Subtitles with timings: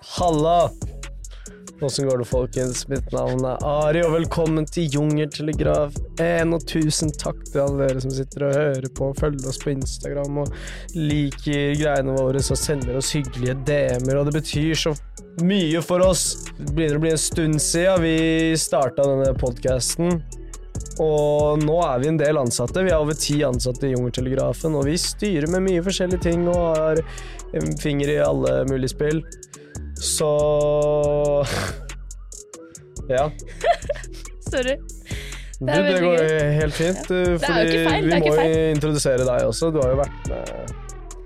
[0.00, 0.70] Halla!
[1.80, 2.88] Åssen går det, folkens?
[2.88, 6.52] Mitt navn er Ari, og velkommen til Jungeltelegraf 1.
[6.54, 10.38] Og tusen takk til alle dere som sitter og hører på, følger oss på Instagram
[10.44, 10.54] og
[10.94, 14.94] liker greiene våre og sender oss hyggelige DM-er, og det betyr så
[15.42, 16.28] mye for oss.
[16.60, 18.16] Det begynner å bli en stund siden vi
[18.58, 20.20] starta denne podkasten.
[21.02, 22.86] Og nå er vi en del ansatte.
[22.86, 26.78] Vi er over ti ansatte i Jungeltelegrafen, og vi styrer med mye forskjellige ting og
[26.78, 27.02] har
[27.58, 29.22] en finger i alle mulige spill.
[30.00, 30.30] Så
[33.08, 33.30] Ja.
[34.50, 34.76] Sorry.
[35.58, 36.50] Det er det går gøy.
[36.54, 36.98] helt fint.
[37.08, 37.16] Ja.
[37.16, 39.70] Det jo Fordi ikke feil, det vi er må ikke jo introdusere deg også.
[39.74, 40.74] Du har jo vært med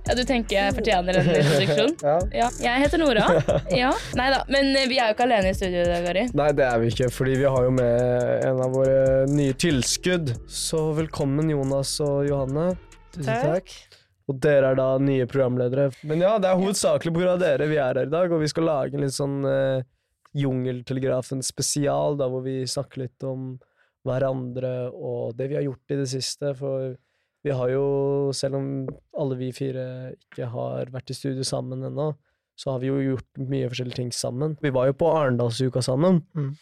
[0.07, 1.93] Ja, du tenker jeg fortjener en introduksjon?
[2.11, 2.15] ja.
[2.35, 3.27] Ja, jeg heter Nora.
[3.83, 6.25] Ja, Nei da, men vi er jo ikke alene i studio i dag, Ari.
[6.39, 10.33] Nei, det er vi ikke, fordi vi har jo med en av våre nye tilskudd.
[10.51, 12.73] Så velkommen, Jonas og Johanne.
[13.13, 13.69] Tusen Takk.
[13.69, 14.02] takk.
[14.31, 15.89] Og dere er da nye programledere.
[16.07, 17.37] Men ja, det er hovedsakelig pga.
[17.41, 19.83] dere vi er her i dag, og vi skal lage en litt sånn uh,
[20.39, 23.57] Jungeltelegrafen spesial, da hvor vi snakker litt om
[24.07, 26.53] hverandre og det vi har gjort i det siste.
[26.59, 26.95] For
[27.43, 27.85] vi har jo,
[28.37, 28.69] selv om
[29.19, 32.13] alle vi fire ikke har vært i studio sammen ennå,
[32.59, 34.57] så har vi jo gjort mye forskjellige ting sammen.
[34.63, 36.53] Vi var jo på Arendalsuka sammen, Mm.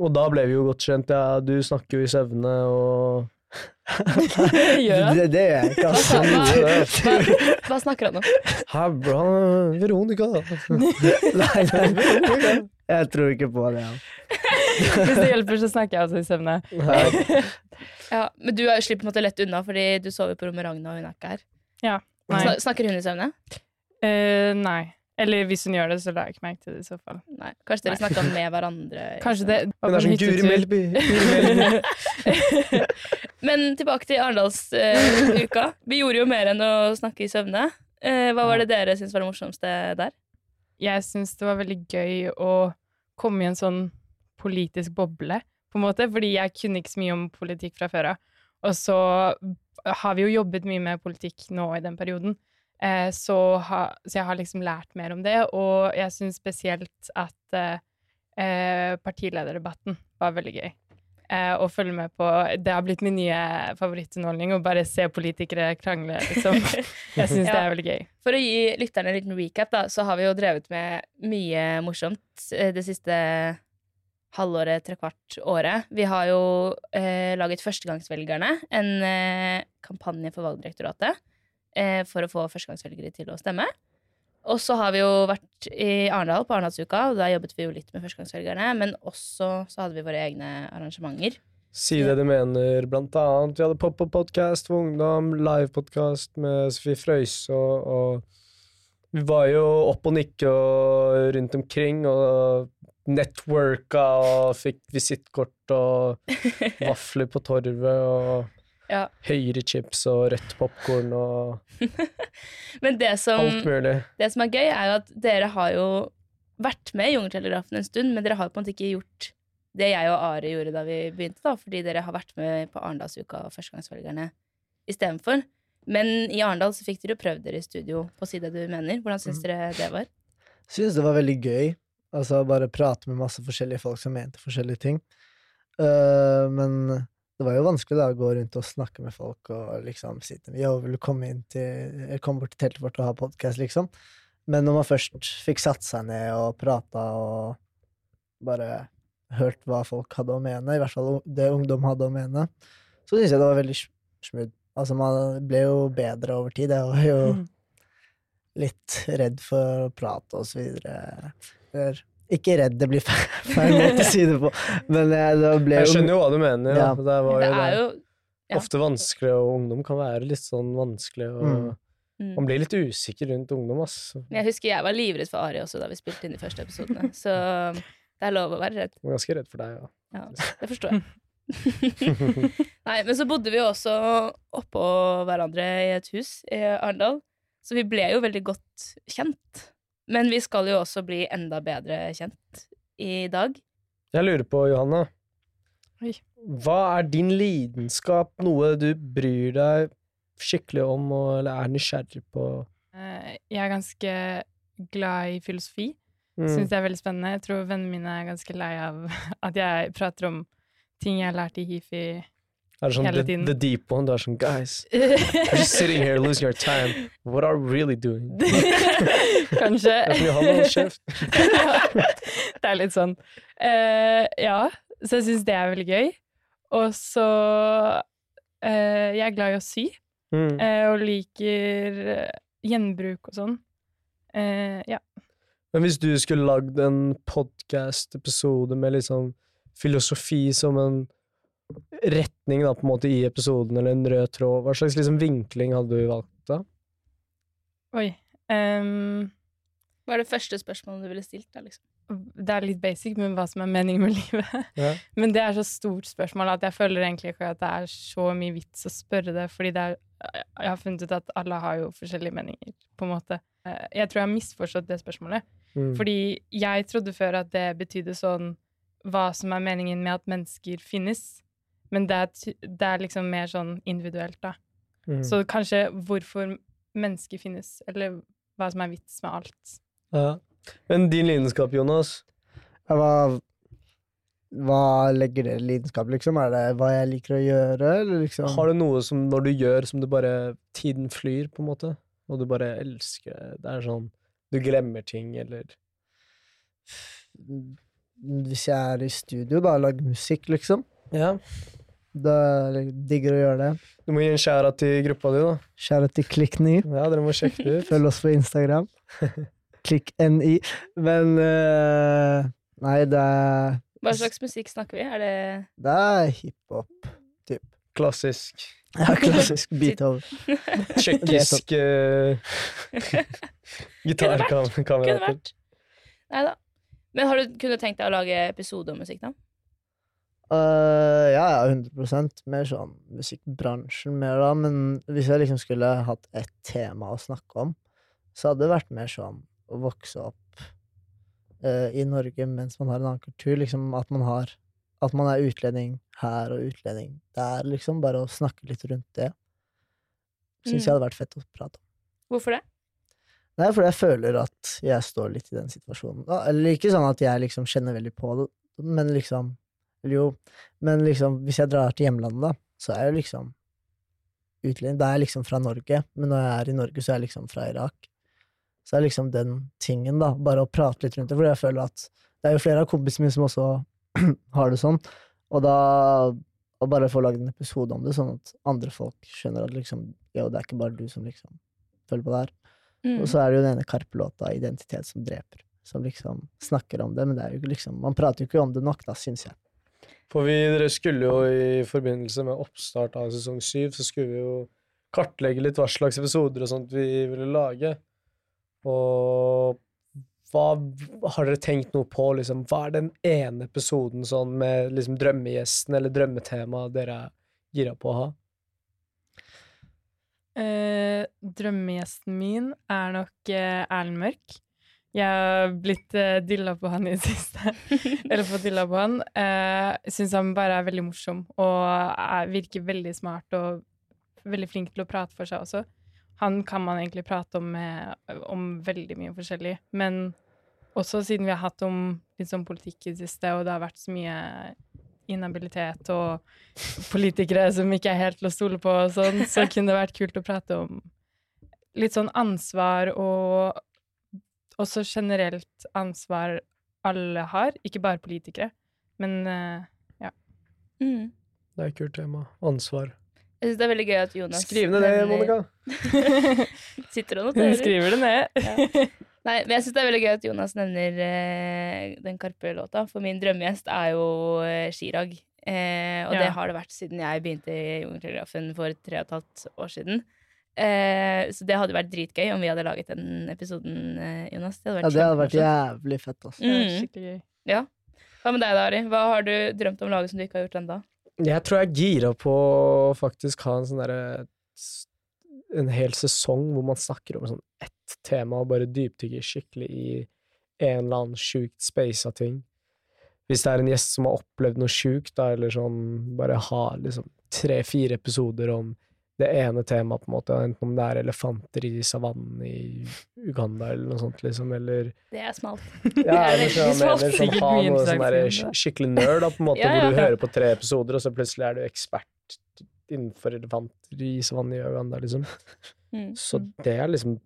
[0.00, 1.10] og da ble vi jo godt kjent.
[1.10, 3.28] Ja, du snakker jo i søvne og
[4.86, 5.18] Gjør han?
[5.18, 6.20] Det, det gjør jeg ikke, Hva, altså.
[6.22, 8.28] hva, hva, hva snakker han om?
[8.72, 9.24] Hæ, bra,
[9.82, 10.28] Veronica.
[11.42, 12.54] Nei, nei,
[12.92, 13.82] jeg tror ikke på det.
[13.84, 13.90] Ja.
[14.78, 16.60] Hvis det hjelper, så snakker jeg også i søvne.
[18.12, 20.66] Ja, men du er slipper på en måte lett unna, fordi du sover på rommet
[20.66, 21.40] Ragna, og hun er ikke her.
[21.82, 22.42] Nei.
[22.44, 23.30] Sna snakker hun i søvne?
[24.04, 24.82] Uh, nei.
[25.22, 27.18] Eller hvis hun gjør det, så la jeg ikke merke til det i så fall.
[27.40, 27.50] Nei.
[27.68, 29.02] Kanskje dere snakka med hverandre?
[29.24, 30.48] Kanskje det Hun er som Guri hyttetur.
[30.52, 30.80] Melby.
[33.42, 35.72] Men tilbake til Arendalsuka.
[35.88, 37.68] Vi gjorde jo mer enn å snakke i søvne.
[38.02, 40.14] Uh, hva var det dere syntes var det morsomste der?
[40.82, 42.52] Jeg syns det var veldig gøy å
[43.18, 43.82] komme i en sånn
[44.42, 45.38] politisk boble,
[45.70, 48.22] på en måte, fordi jeg kunne ikke så mye om politikk fra før av.
[48.66, 48.96] Og så
[50.02, 52.36] har vi jo jobbet mye med politikk nå i den perioden.
[52.82, 57.10] Eh, så, ha, så jeg har liksom lært mer om det, og jeg syns spesielt
[57.18, 57.78] at eh,
[58.42, 60.72] eh, partilederdebatten var veldig gøy.
[61.32, 62.26] Eh, å følge med på
[62.60, 63.40] Det har blitt min nye
[63.78, 66.58] favorittunderholdning, å bare se politikere krangle, liksom.
[67.18, 68.06] Jeg syns det er veldig gøy.
[68.26, 71.66] For å gi lytterne en liten recap, da, så har vi jo drevet med mye
[71.86, 73.16] morsomt eh, det siste
[74.36, 75.88] halvåret, trekvart året.
[75.92, 76.42] Vi har jo
[76.96, 81.20] eh, laget Førstegangsvelgerne, en eh, kampanje for Valgdirektoratet
[81.76, 83.66] eh, for å få førstegangsvelgere til å stemme.
[84.50, 87.74] Og så har vi jo vært i Arendal på Arendalsuka, og der jobbet vi jo
[87.74, 91.38] litt med førstegangsvelgerne, men også så hadde vi våre egne arrangementer.
[91.72, 93.56] Si det du mener, blant annet.
[93.56, 100.10] Vi hadde pop-up-podkast for ungdom, live-podkast med Sofie Frøyse, og, og vi var jo opp
[100.10, 102.68] og nikke og rundt omkring, og
[103.12, 106.34] networka og fikk visittkort og
[106.88, 108.61] vafler på torvet og
[108.92, 109.06] Ja.
[109.24, 111.84] Høyre-chips og rødt popkorn og
[112.84, 113.94] Men det som alt mulig.
[114.20, 115.86] Det som er gøy, er jo at dere har jo
[116.62, 119.32] vært med i Jungeltelegrafen en stund, men dere har på en måte ikke gjort
[119.78, 122.82] det jeg og Ari gjorde da vi begynte, da, fordi dere har vært med på
[122.82, 124.28] Arendalsuka og Førstegangsvelgerne
[124.90, 125.46] istedenfor.
[125.88, 128.52] Men i Arendal så fikk dere jo prøvd dere i studio på å si det
[128.54, 129.00] du mener.
[129.02, 130.10] Hvordan syns dere det var?
[130.70, 131.72] Synes det var veldig gøy.
[132.12, 135.00] Altså bare prate med masse forskjellige folk som mente forskjellige ting.
[135.80, 136.76] Uh, men
[137.42, 140.54] det var jo vanskelig da å gå rundt og snakke med folk og liksom sitte
[140.56, 143.88] Yo, vil du komme inn til komme bort til teltet vårt og ha podkast, liksom?
[144.50, 147.58] Men når man først fikk satt seg ned og prata og
[148.42, 148.86] bare
[149.38, 152.46] hørt hva folk hadde å mene, i hvert fall det ungdom hadde å mene,
[153.06, 153.92] så syns jeg det var veldig sm-
[154.28, 154.54] smooth.
[154.78, 156.72] Altså, man ble jo bedre over tid.
[156.72, 157.18] Jeg var jo
[158.62, 161.32] litt redd for å prate og så videre.
[161.72, 162.00] Eller,
[162.36, 163.02] ikke redd, det blir
[163.54, 164.50] feil, måte å si det på,
[164.92, 166.78] men jeg, det ble Jeg skjønner jo hva du mener.
[166.80, 166.88] Ja.
[166.98, 168.58] Det var Det er jo ja.
[168.58, 171.30] ofte vanskelig, og ungdom kan være litt sånn vanskelig.
[171.32, 172.28] Og Mm.
[172.28, 172.34] mm.
[172.36, 173.96] Man blir litt usikker rundt ungdom, ass.
[174.30, 177.08] Jeg husker jeg var livredd for Ari også da vi spilte inn de første episodene,
[177.22, 177.32] så
[177.74, 178.94] det er lov å være redd.
[179.00, 179.90] Jeg er ganske redd for deg, ja.
[180.12, 180.28] Ja,
[180.60, 181.02] det forstår jeg.
[182.86, 183.92] Nei, men så bodde vi jo også
[184.60, 184.82] oppå
[185.28, 187.18] hverandre i et hus i Arendal,
[187.64, 189.64] så vi ble jo veldig godt kjent.
[190.10, 192.64] Men vi skal jo også bli enda bedre kjent
[193.02, 193.54] i dag.
[194.12, 195.04] Jeg lurer på, Johanne.
[196.02, 196.12] Oi.
[196.62, 198.32] Hva er din lidenskap?
[198.42, 199.92] Noe du bryr deg
[200.42, 202.46] skikkelig om, og, eller er nysgjerrig på?
[202.96, 204.14] Eh, Jeg er ganske
[204.92, 205.92] glad i filosofi.
[206.40, 206.48] Mm.
[206.48, 207.34] Syns det er veldig spennende.
[207.36, 209.04] Jeg tror vennene mine er ganske lei av
[209.46, 210.42] at jeg prater om
[211.02, 212.04] ting jeg har lært i hifi
[212.82, 213.44] Er det sånn Hele the, tiden.
[213.46, 214.06] the deep one?
[214.08, 217.10] Du er sånn Guys, we're just sitting here losing our time.
[217.22, 218.32] What are we really doing?
[219.62, 219.94] Kanskje.
[222.62, 223.14] Det er litt sånn.
[223.62, 224.58] Uh, ja,
[225.02, 226.10] så jeg syns det er veldig gøy.
[226.78, 227.26] Og så
[228.02, 229.88] uh, Jeg er glad i å sy,
[230.32, 230.54] Mm.
[230.56, 231.96] uh, og liker
[232.64, 233.58] gjenbruk og sånn.
[234.88, 234.96] Ja.
[235.76, 239.34] Men hvis du skulle lagd en podcast-episode med liksom
[239.76, 240.96] filosofi som en
[242.02, 245.74] retning da, på en måte i episoden, eller en rød tråd, hva slags liksom vinkling
[245.76, 246.58] hadde du valgt da?
[247.96, 248.08] Oi.
[248.52, 249.30] um,
[250.06, 251.48] Hva er det første spørsmålet du ville stilt?
[251.54, 251.84] da, liksom?
[252.12, 254.66] det er litt basic, men hva som er meningen med livet.
[254.76, 254.90] Ja.
[255.16, 258.26] Men det er så stort spørsmål at jeg føler egentlig ikke at det er så
[258.36, 261.78] mye vits å spørre det, fordi det er Jeg har funnet ut at alle har
[261.80, 263.40] jo forskjellige meninger, på en måte.
[263.66, 265.42] Eh, Jeg tror jeg har misforstått det spørsmålet.
[265.74, 265.94] Mm.
[265.98, 266.14] Fordi
[266.52, 268.52] jeg trodde før at det betydde sånn
[269.08, 271.41] hva som er meningen med at mennesker finnes.
[271.92, 274.54] Men det er, det er liksom mer sånn individuelt, da.
[275.08, 275.22] Mm.
[275.26, 276.56] Så kanskje hvorfor
[276.96, 278.20] mennesker finnes, eller
[278.60, 279.78] hva som er vits med alt.
[280.14, 280.28] Ja.
[280.90, 282.20] Men din lidenskap, Jonas?
[282.90, 283.38] Hva,
[284.52, 286.38] hva legger dere i lidenskap, liksom?
[286.42, 289.52] Er det hva jeg liker å gjøre, eller liksom Har du noe som når du
[289.52, 290.32] gjør som du bare
[290.76, 291.94] Tiden flyr, på en måte?
[292.28, 293.62] Og du bare elsker det?
[293.64, 294.10] Det er sånn
[294.52, 295.64] Du glemmer ting, eller
[298.22, 300.84] Hvis jeg er i studio, da, lager musikk, liksom.
[301.12, 301.34] Ja.
[302.12, 302.34] Da
[303.08, 303.70] digger å gjøre det.
[304.04, 305.54] Du må gi en skjæra til gruppa di, da.
[305.80, 306.74] Skjæra til Klikk9.
[306.84, 307.86] Ja, dere må sjekke det ut.
[307.88, 308.88] Følg oss på Instagram.
[309.86, 310.58] Klikk.ni.
[311.00, 312.50] Men uh,
[312.82, 315.06] Nei, det er, Hva slags musikk snakker vi?
[315.06, 315.32] Er det
[315.82, 317.10] det er hiphop.
[317.96, 318.64] Klassisk.
[318.96, 320.22] Ja, klassisk Beethoven.
[320.96, 322.36] Tsjekkisk uh,
[322.92, 323.24] Kunne
[324.04, 325.20] gitarkamerater.
[325.26, 325.52] vært.
[326.32, 326.54] Nei da.
[327.12, 329.32] Men har du kunne tenkt deg å lage episode om musikk, da?
[330.50, 334.50] Eh, ja, ja, 100 Mer sånn musikkbransjen mer, da.
[334.58, 337.74] Men hvis jeg liksom skulle hatt ett tema å snakke om,
[338.36, 339.42] så hadde det vært mer sånn
[339.72, 340.62] å vokse opp
[341.64, 343.56] uh, i Norge mens man har en annen kultur.
[343.60, 344.56] Liksom at man har
[345.02, 347.98] At man er utlending her og utlending der, liksom.
[348.00, 349.32] Bare å snakke litt rundt det.
[350.62, 350.86] Syns Mm.
[350.86, 351.84] jeg hadde vært fett å prate om.
[352.30, 352.60] Hvorfor det?
[353.58, 356.22] Nei, fordi jeg føler at jeg står litt i den situasjonen.
[356.46, 358.46] Eller ikke sånn at jeg liksom kjenner veldig på det,
[358.78, 359.56] men liksom
[360.02, 360.28] Eller jo,
[360.82, 362.52] men liksom, hvis jeg drar til hjemlandet, da,
[362.82, 363.52] så er jeg liksom
[364.62, 364.98] utlending.
[365.00, 367.26] Da er jeg liksom fra Norge, men når jeg er i Norge, så er jeg
[367.28, 368.08] liksom fra Irak.
[368.86, 371.84] Så er liksom den tingen, da, bare å prate litt rundt det, fordi jeg føler
[371.84, 372.06] at
[372.42, 373.66] det er jo flere av kompisene mine som også
[374.58, 374.98] har det sånn,
[375.52, 375.76] og da
[376.82, 380.08] å bare få lagd en episode om det, sånn at andre folk skjønner at liksom,
[380.34, 381.54] jo, det er ikke bare du som liksom
[382.10, 382.54] føler på det her.
[383.06, 383.18] Mm.
[383.20, 387.14] Og så er det jo den ene Karpe-låta, 'Identitet som dreper', som liksom snakker om
[387.14, 389.14] det, men det er jo ikke liksom Man prater jo ikke om det nok, da,
[389.14, 389.54] syns jeg.
[390.32, 394.40] For vi dere skulle jo i forbindelse med oppstart av sesong syv, så skulle vi
[394.40, 394.56] jo
[395.12, 397.94] kartlegge litt hva slags episoder og sånt vi ville lage.
[398.88, 399.80] Og
[400.52, 400.66] hva
[401.36, 402.64] har dere tenkt noe på, liksom?
[402.68, 407.34] Hva er den ene episoden sånn med liksom drømmegjesten eller drømmetemaet dere er
[407.72, 408.26] gira på å ha?
[410.60, 414.58] Eh, drømmegjesten min er nok eh, Erlend Mørk.
[415.12, 417.74] Jeg har blitt uh, dilla på han i det siste.
[418.30, 419.18] Eller fått dilla på han.
[419.36, 423.82] Uh, syns han bare er veldig morsom og er, virker veldig smart og
[424.48, 425.84] veldig flink til å prate for seg også.
[426.42, 428.16] Han kan man egentlig prate om, med,
[428.50, 429.76] om veldig mye forskjellig.
[429.94, 430.32] Men
[430.98, 432.00] også siden vi har hatt om
[432.40, 434.34] litt sånn politikk i det siste, og det har vært så mye
[435.30, 436.42] inhabilitet og
[437.12, 440.18] politikere som ikke er helt til å stole på og sånn, så kunne det vært
[440.18, 441.00] kult å prate om
[441.98, 443.78] litt sånn ansvar og
[444.84, 446.58] også generelt ansvar
[447.06, 448.70] alle har, ikke bare politikere.
[449.22, 449.40] Men
[450.22, 450.30] ja.
[451.02, 451.32] Mm.
[451.76, 452.44] Det er et kult tema.
[452.62, 453.10] Ansvar.
[453.62, 455.56] Jeg syns det er veldig gøy at Jonas Skriv ned det, Monica.
[457.14, 457.76] Sitter og noterer.
[457.82, 459.12] skriver det ned.
[459.46, 463.22] Nei, men jeg syns det er veldig gøy at Jonas nevner eh, den Karpe-låta, for
[463.24, 464.26] min drømmegjest er jo
[464.66, 465.34] eh, Chirag.
[465.62, 466.40] Eh, og Ja.
[466.42, 469.94] det har det vært siden jeg begynte i Jungeltelegrafen for tre og et halvt år
[469.94, 470.22] siden.
[470.76, 474.78] Eh, så det hadde vært dritgøy om vi hadde laget den episoden, eh, Jonas.
[474.80, 476.62] Det hadde Ja, vært det hadde vært jævlig fett, altså.
[476.64, 476.92] Mm.
[477.00, 477.40] skikkelig gøy.
[477.68, 477.82] Ja.
[478.42, 479.02] Hva med deg da, Ari?
[479.06, 481.02] Hva har du drømt om å lage som du ikke har gjort ennå?
[481.42, 484.46] Jeg tror jeg er gira på å faktisk ha en sånn derre
[485.74, 490.08] En hel sesong hvor man snakker om sånn ett tema og bare dypdykker skikkelig i
[490.84, 492.58] en eller annen sjukt spasa ting.
[493.48, 496.82] Hvis det er en gjest som har opplevd noe sjukt, da, eller sånn bare ha
[497.00, 498.92] liksom tre-fire episoder om
[499.40, 503.04] det ene temaet, på en måte, enten om det er elefanter i savannen i
[503.48, 505.86] Uganda eller noe sånt, liksom, eller Det er smalt.
[506.20, 508.38] ja, er eller så sånn, eller sånn ha noe sånn der
[508.82, 511.24] skikkelig nerd, da, på en måte, Ja, ja, hvor du hører på tre episoder, og
[511.24, 512.58] så plutselig er du ekspert
[513.12, 515.48] innenfor elefanter i savannen i Uganda, liksom.
[516.12, 516.34] Mm.
[516.36, 517.38] Så det er liksom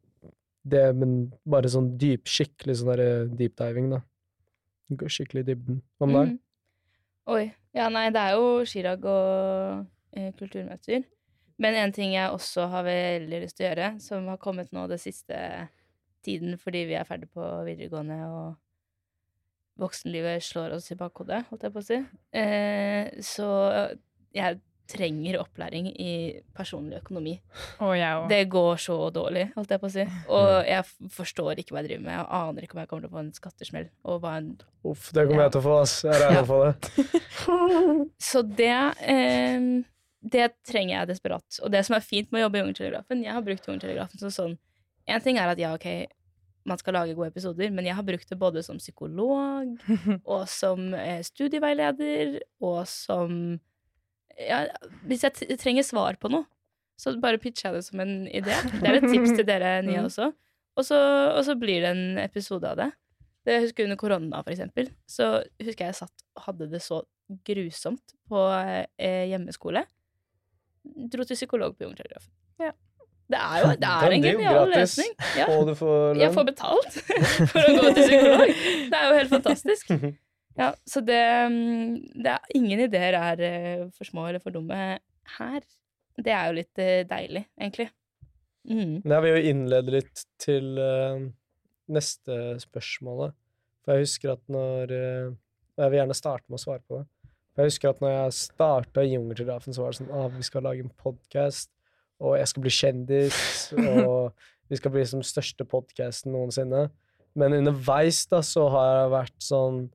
[0.67, 1.13] det, men
[1.47, 4.01] bare sånn dyp, skikkelig sånn derre deep diving, da.
[4.99, 5.79] Går skikkelig i dybden.
[5.99, 6.33] Hva med deg?
[6.33, 6.41] Mm.
[7.37, 7.45] Oi.
[7.77, 11.05] Ja, nei, det er jo Chirag og eh, kulturmøter.
[11.63, 14.85] Men en ting jeg også har veldig lyst til å gjøre, som har kommet nå
[14.91, 15.39] det siste
[16.27, 18.55] tiden fordi vi er ferdig på videregående og
[19.81, 21.99] voksenlivet slår oss i bakhodet, holdt jeg på å si,
[22.41, 23.49] eh, så
[24.37, 26.13] jeg trenger opplæring i
[26.55, 27.33] personlig økonomi.
[27.83, 28.29] Oh, jeg òg.
[28.31, 30.05] Det går så dårlig, holdt jeg på å si.
[30.31, 32.15] Og jeg forstår ikke hva jeg driver med.
[32.15, 33.89] Jeg aner ikke om jeg kommer til å få en skattesmell.
[34.07, 34.53] Og hva en
[34.87, 35.97] Uff, det kommer jeg til å få, ass.
[36.07, 36.47] Jeg regner Ja.
[36.47, 38.07] få det.
[38.31, 38.71] Så det
[39.11, 39.67] eh,
[40.27, 41.59] Det trenger jeg desperat.
[41.63, 44.33] Og det som er fint med å jobbe i Ungertelegrafen Jeg har brukt Ungertelegrafen som
[44.35, 44.55] sånn
[45.07, 45.87] En ting er at ja, ok,
[46.67, 49.77] man skal lage gode episoder, men jeg har brukt det både som psykolog
[50.35, 53.37] og som eh, studieveileder og som
[54.41, 54.65] ja,
[55.07, 56.45] Hvis jeg trenger svar på noe,
[56.99, 58.57] så bare pitcher jeg det som en idé.
[58.81, 60.09] Det er et tips til dere nye Mm.
[60.11, 60.33] også.
[60.77, 60.99] Og så,
[61.37, 62.91] og så blir det en episode av det.
[63.47, 64.91] Det jeg husker under korona, for eksempel.
[65.09, 65.29] Så
[65.63, 66.99] husker jeg jeg satt og hadde det så
[67.47, 68.43] grusomt på
[68.99, 69.85] eh, hjemmeskole.
[71.13, 72.33] Dro til psykolog på Jungeltelegrafen.
[72.63, 72.73] Ja.
[73.27, 75.09] Det er jo det er en genial løsning.
[75.35, 75.49] Ja.
[75.51, 76.99] Og du får Jeg får betalt
[77.53, 78.53] for å gå til psykolog.
[78.93, 79.93] Det er jo helt fantastisk.
[80.57, 81.21] Ja, så det,
[81.53, 84.79] mm, det er, Ingen ideer er eh, for små eller for dumme
[85.37, 85.67] her.
[86.17, 87.91] Det er jo litt eh, deilig, egentlig.
[88.65, 89.03] Mm.
[89.03, 91.21] Men jeg vil jo innlede litt til uh,
[91.93, 93.37] neste spørsmålet.
[93.85, 95.37] For jeg husker at når uh,
[95.77, 97.05] Jeg vil gjerne starte med å svare på det.
[97.57, 100.67] Jeg husker at når jeg starta i Jungeltelegrafen, så var det sånn ah, vi skal
[100.67, 101.71] lage en podkast,
[102.21, 103.39] og jeg skal bli kjendis,
[103.81, 104.35] og
[104.71, 106.89] vi skal bli som største podkasten noensinne.
[107.37, 109.87] Men underveis da så har jeg vært sånn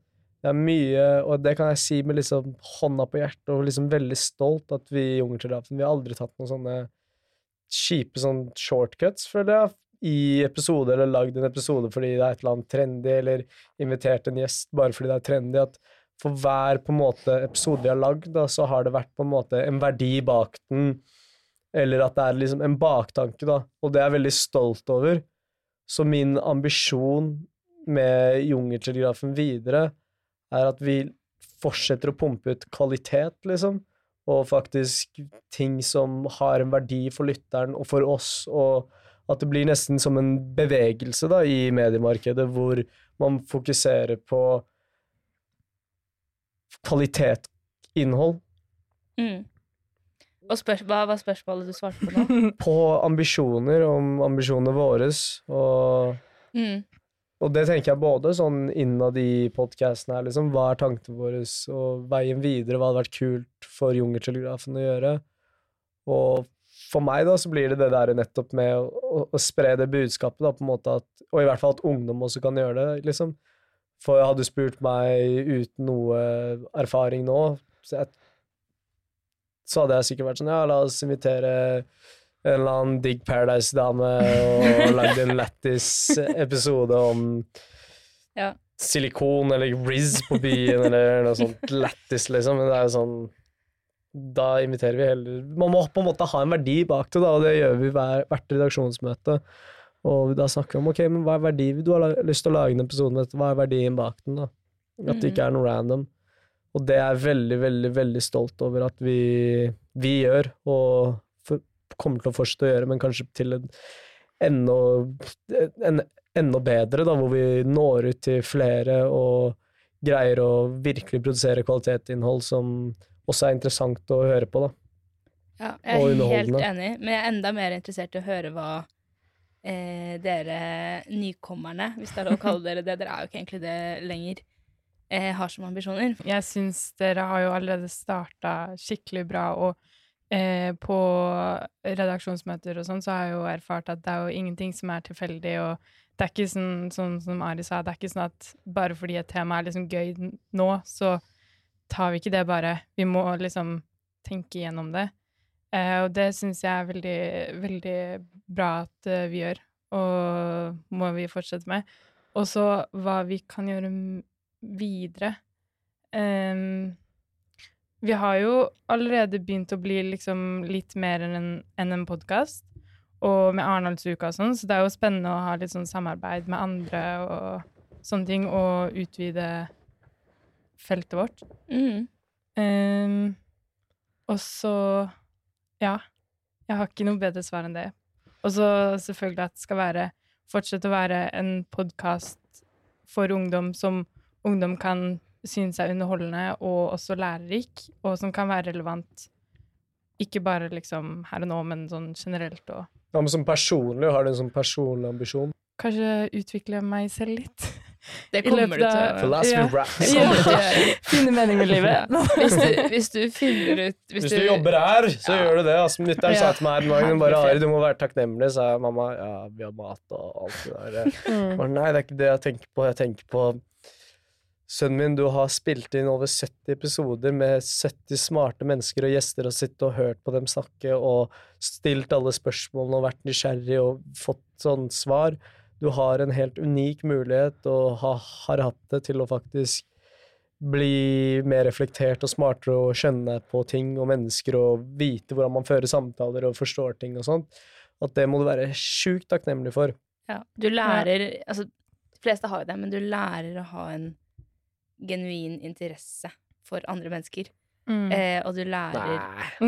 [0.42, 3.92] Det er mye, og det kan jeg si med liksom hånda på hjertet, og liksom
[3.94, 6.76] veldig stolt at vi i Jungeltelegrafen Vi har aldri tatt noen sånne
[7.72, 12.42] kjipe sånn shortcuts, føler jeg, i episoder, eller lagd en episode fordi det er et
[12.42, 13.46] eller annet trendy, eller
[13.86, 15.62] invitert en gjest bare fordi det er trendy.
[15.62, 15.78] At
[16.22, 19.32] for hver på en måte episode vi har lagd, så har det vært på en
[19.34, 20.96] måte en verdi bak den,
[21.74, 25.22] eller at det er liksom en baktanke, da, og det er jeg veldig stolt over.
[25.90, 27.34] Så min ambisjon
[27.92, 29.88] med Jungeltelegrafen videre
[30.54, 31.02] er at vi
[31.62, 33.82] fortsetter å pumpe ut kvalitet, liksom
[34.30, 35.22] og faktisk
[35.54, 38.92] ting som har en verdi for lytteren og for oss, og
[39.32, 42.82] at det blir nesten som en bevegelse da, i mediemarkedet, hvor
[43.22, 44.42] man fokuserer på
[46.88, 48.40] kvalitetsinnhold,
[49.20, 49.44] Mm.
[50.50, 52.40] Og spør, hva var spørsmålet du svarte på nå?
[52.66, 52.76] på
[53.06, 55.12] ambisjoner, om ambisjonene våre,
[55.52, 56.18] og
[56.52, 56.82] Mm.
[57.42, 60.52] Og det tenker jeg både sånn innad i podkasten her, liksom.
[60.54, 61.40] Hva er tankene våre,
[61.74, 65.14] og veien videre, hva hadde vært kult for Jungeltelegrafen å gjøre?
[66.12, 66.44] Og
[66.92, 69.88] for meg, da, så blir det det der nettopp med å, å, å spre det
[69.90, 72.76] budskapet, da, på en måte at Og i hvert fall at ungdom også kan gjøre
[72.78, 73.34] det, liksom.
[74.02, 76.22] For hadde du spurt meg uten noe
[76.82, 77.42] erfaring nå,
[77.86, 78.08] så, jeg,
[79.70, 81.52] så hadde jeg sikkert vært sånn Ja, la oss invitere
[82.42, 85.92] en eller annen Digg Paradise-dame og lagd en lættis
[86.34, 87.28] episode om
[88.40, 88.54] Ja.
[88.82, 92.58] silikon eller Riz på byen eller noe sånt lættis, liksom.
[92.58, 93.14] Men det er jo sånn
[94.40, 97.36] Da inviterer vi heller Man må på en måte ha en verdi bak det, da,
[97.38, 99.38] og det gjør vi hver, hvert redaksjonsmøte.
[100.10, 102.58] Og da snakker vi om ok, men hva er verdi du har lyst til å
[102.58, 104.48] lage en episode med hva er verdien bak den, da?
[105.12, 106.06] At det ikke er noe random.
[106.78, 109.68] Og det er jeg veldig, veldig, veldig stolt over at vi,
[110.02, 111.62] vi gjør, og for,
[112.00, 113.68] kommer til å fortsette å gjøre, men kanskje til en
[114.42, 114.78] enda,
[115.86, 116.02] en,
[116.38, 119.58] enda bedre, da, hvor vi når ut til flere og
[120.02, 122.72] greier å virkelig produsere kvalitetsinnhold som
[123.30, 124.72] også er interessant å høre på, da.
[125.62, 128.70] Ja, jeg er helt enig, men jeg er enda mer interessert i å høre hva
[129.64, 130.60] eh, dere
[131.12, 133.78] nykommerne, hvis det er lov å kalle dere det, dere er jo ikke egentlig det
[134.10, 134.44] lenger,
[135.12, 136.18] eh, har som ambisjoner.
[136.28, 139.76] Jeg syns dere har jo allerede starta skikkelig bra, og
[140.34, 141.00] eh, på
[141.86, 145.06] redaksjonsmøter og sånn, så har jeg jo erfart at det er jo ingenting som er
[145.06, 148.52] tilfeldig, og det er ikke sånn, sånn som Ari sa, det er ikke sånn at
[148.66, 150.14] bare fordi et tema er liksom gøy
[150.58, 151.16] nå, så
[151.92, 152.76] tar vi ikke det bare.
[152.96, 153.80] Vi må liksom
[154.28, 155.10] tenke igjennom det.
[155.72, 157.20] Eh, og det syns jeg er veldig,
[157.64, 158.00] veldig
[158.52, 159.62] bra at eh, vi gjør,
[159.96, 161.88] og må vi fortsette med.
[162.36, 163.92] Og så hva vi kan gjøre
[164.80, 165.36] videre.
[166.12, 166.92] Um,
[168.02, 168.56] vi har jo
[168.92, 171.50] allerede begynt å bli liksom litt mer enn en,
[171.80, 172.66] enn en podkast,
[173.22, 176.50] og med Arendalsuka og sånn, så det er jo spennende å ha litt sånn samarbeid
[176.50, 179.48] med andre og sånne ting, og utvide
[180.82, 181.44] feltet vårt.
[181.70, 182.08] Mm.
[182.58, 183.20] Um,
[184.32, 184.76] og så
[185.82, 185.98] Ja.
[186.70, 187.90] Jeg har ikke noe bedre svar enn det.
[188.46, 188.68] Og så
[189.02, 190.06] selvfølgelig at det skal være
[190.52, 192.64] fortsette å være en podkast
[193.10, 194.04] for ungdom som
[194.48, 199.28] ungdom kan synes er underholdende og også lærerik, og som kan være relevant
[200.22, 204.24] ikke bare liksom her og nå, men sånn generelt og Ja, men som personlig, har
[204.24, 205.50] du en sånn personlig ambisjon?
[205.82, 207.66] Kanskje utvikle meg selv litt.
[208.34, 209.86] Det kommer du til å gjøre.
[210.10, 210.26] Ja.
[210.34, 210.92] du.
[211.12, 212.14] Finne mening med livet.
[212.42, 215.44] Hvis du, hvis du finner ut Hvis du jobber her, så Ja.
[215.46, 215.76] gjør du det.
[215.84, 218.82] Altså, Mutter'n sa til meg her om bare Ari, du må være takknemlig, sa jeg.
[218.84, 221.12] Mamma, ja, vi har mat og alt det der.
[221.28, 221.52] Mm.
[221.60, 222.88] bare, Nei, det er ikke det jeg tenker på.
[222.90, 223.46] Jeg tenker på
[224.72, 229.50] Sønnen min, du har spilt inn over 70 episoder med 70 smarte mennesker og gjester
[229.50, 234.00] og sittet og hørt på dem snakke og stilt alle spørsmålene og vært nysgjerrig og
[234.16, 235.36] fått sånn svar.
[235.82, 238.14] Du har en helt unik mulighet og ha,
[238.46, 239.88] har hatt det til å faktisk
[240.62, 245.66] bli mer reflektert og smartere og skjønne på ting og mennesker og vite hvordan man
[245.66, 247.62] fører samtaler og forstår ting og sånt.
[248.02, 249.94] At det må du være sjukt takknemlig for.
[250.30, 254.12] Ja, du lærer Altså, de fleste har jo det, men du lærer å ha en
[255.02, 256.30] genuin interesse
[256.66, 257.50] for andre mennesker.
[257.90, 258.12] Mm.
[258.14, 259.22] Eh, og du lærer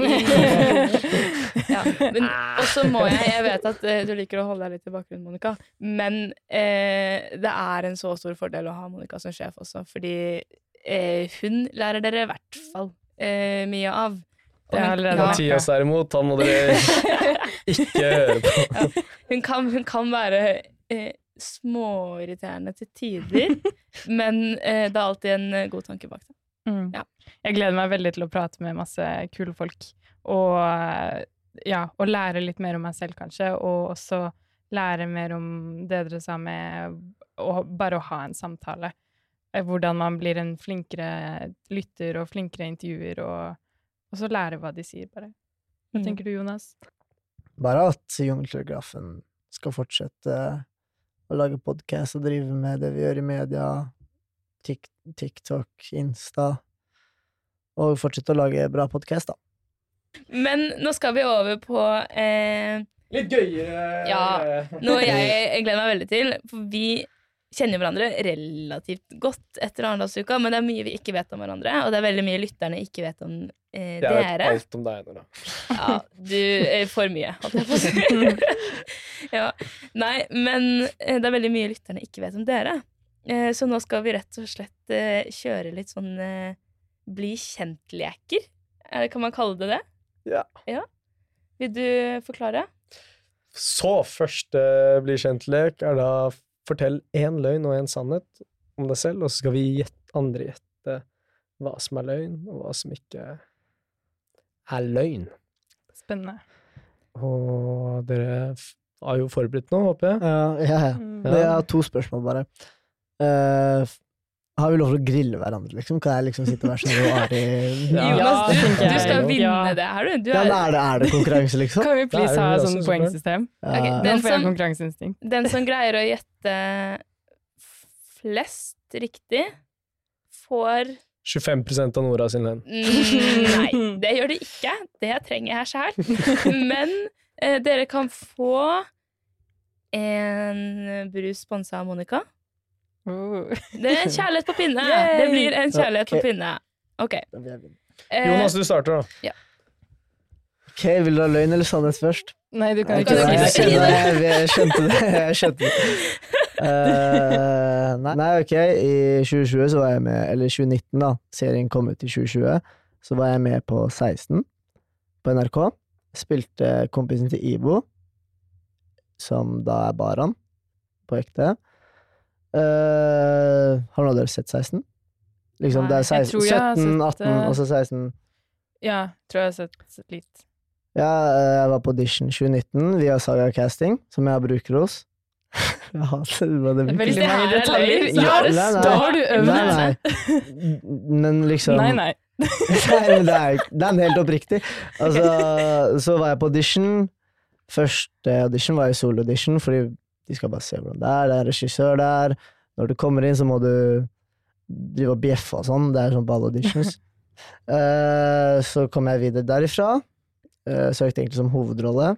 [1.74, 1.82] ja,
[2.14, 4.90] men Og så må jeg Jeg vet at eh, du liker å holde deg litt
[4.90, 9.34] i bakgrunnen, Monica, men eh, det er en så stor fordel å ha Monica som
[9.36, 10.14] sjef også, fordi
[10.86, 14.20] eh, hun lærer dere i hvert fall eh, mye av.
[14.74, 16.78] Og hun- ja, Mathias derimot, han må dere
[17.74, 18.88] ikke høre på.
[19.34, 20.44] hun, kan, hun kan være
[20.94, 23.58] eh, småirriterende til tider,
[24.22, 26.36] men eh, det er alltid en god tanke bak det.
[26.70, 26.92] Mm.
[26.96, 27.04] Ja.
[27.44, 29.04] Jeg gleder meg veldig til å prate med masse
[29.36, 29.90] kule folk.
[30.32, 30.56] Og
[31.68, 33.52] ja, og lære litt mer om meg selv, kanskje.
[33.60, 34.22] Og også
[34.74, 35.48] lære mer om
[35.90, 36.96] det dere sa med
[37.38, 38.94] å, bare å ha en samtale.
[39.54, 43.60] Eh, Hvordan man blir en flinkere lytter og flinkere intervjuer, og,
[44.14, 45.30] og så lære hva de sier, bare.
[45.94, 46.06] Hva Mm.
[46.08, 46.72] tenker du, Jonas?
[47.62, 49.20] Bare at Jungeltelegrafen
[49.54, 50.38] skal fortsette
[51.30, 53.68] å lage podkast og drive med det vi gjør i media,
[54.66, 54.88] Tik
[55.20, 56.54] TikTok, Insta,
[57.80, 59.40] og fortsette å lage bra podkast, da.
[60.30, 61.82] Men nå skal vi over på
[62.14, 64.68] eh, Litt gøyere Ja.
[64.82, 66.32] noe jeg, jeg gleder meg veldig til.
[66.50, 66.86] For vi
[67.54, 71.74] kjenner hverandre relativt godt etter Arendalsuka, men det er mye vi ikke vet om hverandre,
[71.86, 73.36] og det er veldig mye lytterne ikke vet om
[73.74, 75.26] eh, Jeg vet alt om deg, Nora.
[75.70, 76.00] Ja,
[76.32, 77.94] du er for mye, holdt jeg på å si.
[79.38, 79.52] ja.
[79.98, 82.80] Nei, men eh, det er veldig mye lytterne ikke vet om dere.
[83.30, 86.56] Eh, Så nå skal vi rett og slett eh, kjøre litt sånn eh,
[87.08, 88.48] bli kjent-leker.
[88.94, 89.82] Er Kan man kalle det det?
[90.68, 90.84] Ja.
[91.60, 91.86] Vil du
[92.26, 92.66] forklare?
[93.54, 94.62] Så første
[95.06, 96.10] bli kjent-lek er da
[96.68, 98.44] fortell én løgn og én sannhet
[98.80, 100.96] om deg selv, og så skal vi gjette, andre gjette
[101.64, 103.26] hva som er løgn, og hva som ikke
[104.74, 105.28] er løgn.
[105.96, 106.40] Spennende.
[107.20, 108.56] Og dere
[109.04, 110.24] har jo forberedt noe, håper jeg?
[110.24, 110.96] Ja, ja, ja.
[110.98, 111.28] Mm.
[111.30, 112.46] Jeg har to spørsmål, bare.
[113.22, 114.00] Eh, f-
[114.62, 116.00] har vi lov til å grille hverandre, liksom?
[116.02, 117.40] Kan jeg liksom sitte og være sånn og Ari
[117.98, 118.10] Ja.
[118.14, 120.24] Jonas, du, du skal vinne det her, du.
[120.28, 121.84] du Ja, er, er, det, er det konkurranse, liksom?
[121.88, 123.48] Kan vi please er ha sånn poengsystem?
[123.64, 123.74] Ja.
[123.80, 126.56] Okay, Den som- den som greier å gjette
[128.22, 129.44] flest riktig,
[130.46, 130.94] får
[131.26, 132.62] 25% av Nora sin lønn.
[132.68, 133.72] Mm, Nei,
[134.04, 134.74] det gjør det ikke.
[135.02, 135.94] Det trenger jeg sjæl.
[136.72, 136.92] Men
[137.42, 138.84] eh, dere kan få
[139.94, 142.24] en brus sponsa av Monica.
[143.06, 143.50] Oh.
[143.74, 144.84] Det er en kjærlighet på pinne.
[144.88, 145.18] Yay!
[145.22, 146.22] Det blir en kjærlighet på Ok.
[146.24, 146.52] pinne.
[147.04, 147.14] Ok.
[148.12, 149.34] Eh, Jonas, du starter, da.
[150.74, 152.32] Ok, Vil du ha løgn eller sannhet først?
[152.54, 153.18] Nei, du kan ikke
[153.52, 153.74] si det.
[153.74, 155.02] jeg, jeg skjønte det.
[155.14, 155.74] Jeg skjønte det.
[156.64, 158.54] Uh, nei, nei, ok.
[158.54, 158.94] I
[159.26, 161.12] 2020 så var jeg med Eller 2019, da.
[161.34, 162.60] Serien kom ut i 2020.
[163.04, 164.44] Så var jeg med på 16
[165.24, 165.60] på NRK.
[166.16, 167.82] Spilte kompisen til Ivo,
[169.20, 170.36] som da er Baran,
[171.10, 171.56] på ekte.
[172.54, 174.84] Eh, har noen av dere sett 16?
[175.64, 178.04] Liksom, det er 16, jeg jeg 17, sett, 18 eh, og så 16.
[178.84, 179.00] Ja,
[179.32, 180.46] tror jeg har sett litt.
[180.94, 185.04] Ja, eh, jeg var på audition 2019 via Saga Casting, som jeg bruker hos.
[185.94, 188.06] Jeg hater det Det er veldig mange er detaljer.
[188.18, 188.82] Ja, Nei, nei.
[188.82, 189.50] da har du øvd.
[189.52, 190.78] Nei, nei.
[191.22, 192.08] Men liksom Nei, nei.
[192.42, 194.60] Nei, men det er, det er helt oppriktig.
[194.98, 195.28] Altså,
[196.02, 196.88] så var jeg på audition.
[197.70, 199.84] Første audition var jo solo-audition, fordi
[200.28, 201.30] de skal bare se hvordan det er.
[201.30, 202.36] Det er en regissør der.
[202.80, 203.74] Når du kommer inn, så må du
[204.68, 205.92] drive og bjeffe og sånn.
[205.94, 206.98] Det er sånn på alle auditions.
[207.70, 209.98] uh, så kom jeg videre derifra.
[210.68, 212.14] Uh, søkte egentlig som hovedrolle.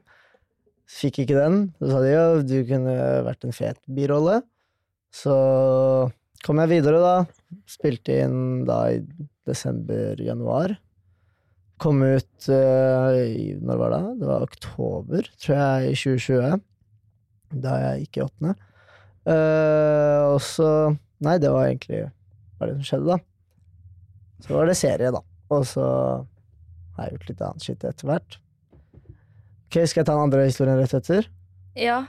[0.92, 1.62] Fikk ikke den.
[1.80, 4.42] Så sa de jo du kunne vært en fet birolle.
[5.16, 5.36] Så
[6.46, 7.16] kom jeg videre, da.
[7.70, 9.02] Spilte inn da i
[9.48, 10.76] desember-januar.
[11.82, 14.04] Kom ut uh, i, Når var det?
[14.22, 16.64] Det var oktober, tror jeg, i 2020.
[17.64, 18.56] Da jeg gikk i åttende.
[19.26, 20.70] Uh, og så
[21.24, 22.02] Nei, det var egentlig
[22.60, 24.44] hva det som skjedde, da.
[24.44, 25.22] Så var det serie, da.
[25.56, 25.86] Og så
[26.98, 28.38] har jeg gjort litt annet shit etter hvert.
[29.66, 31.30] Ok, Skal jeg ta den andre historien rett etter?
[31.80, 32.02] Ja.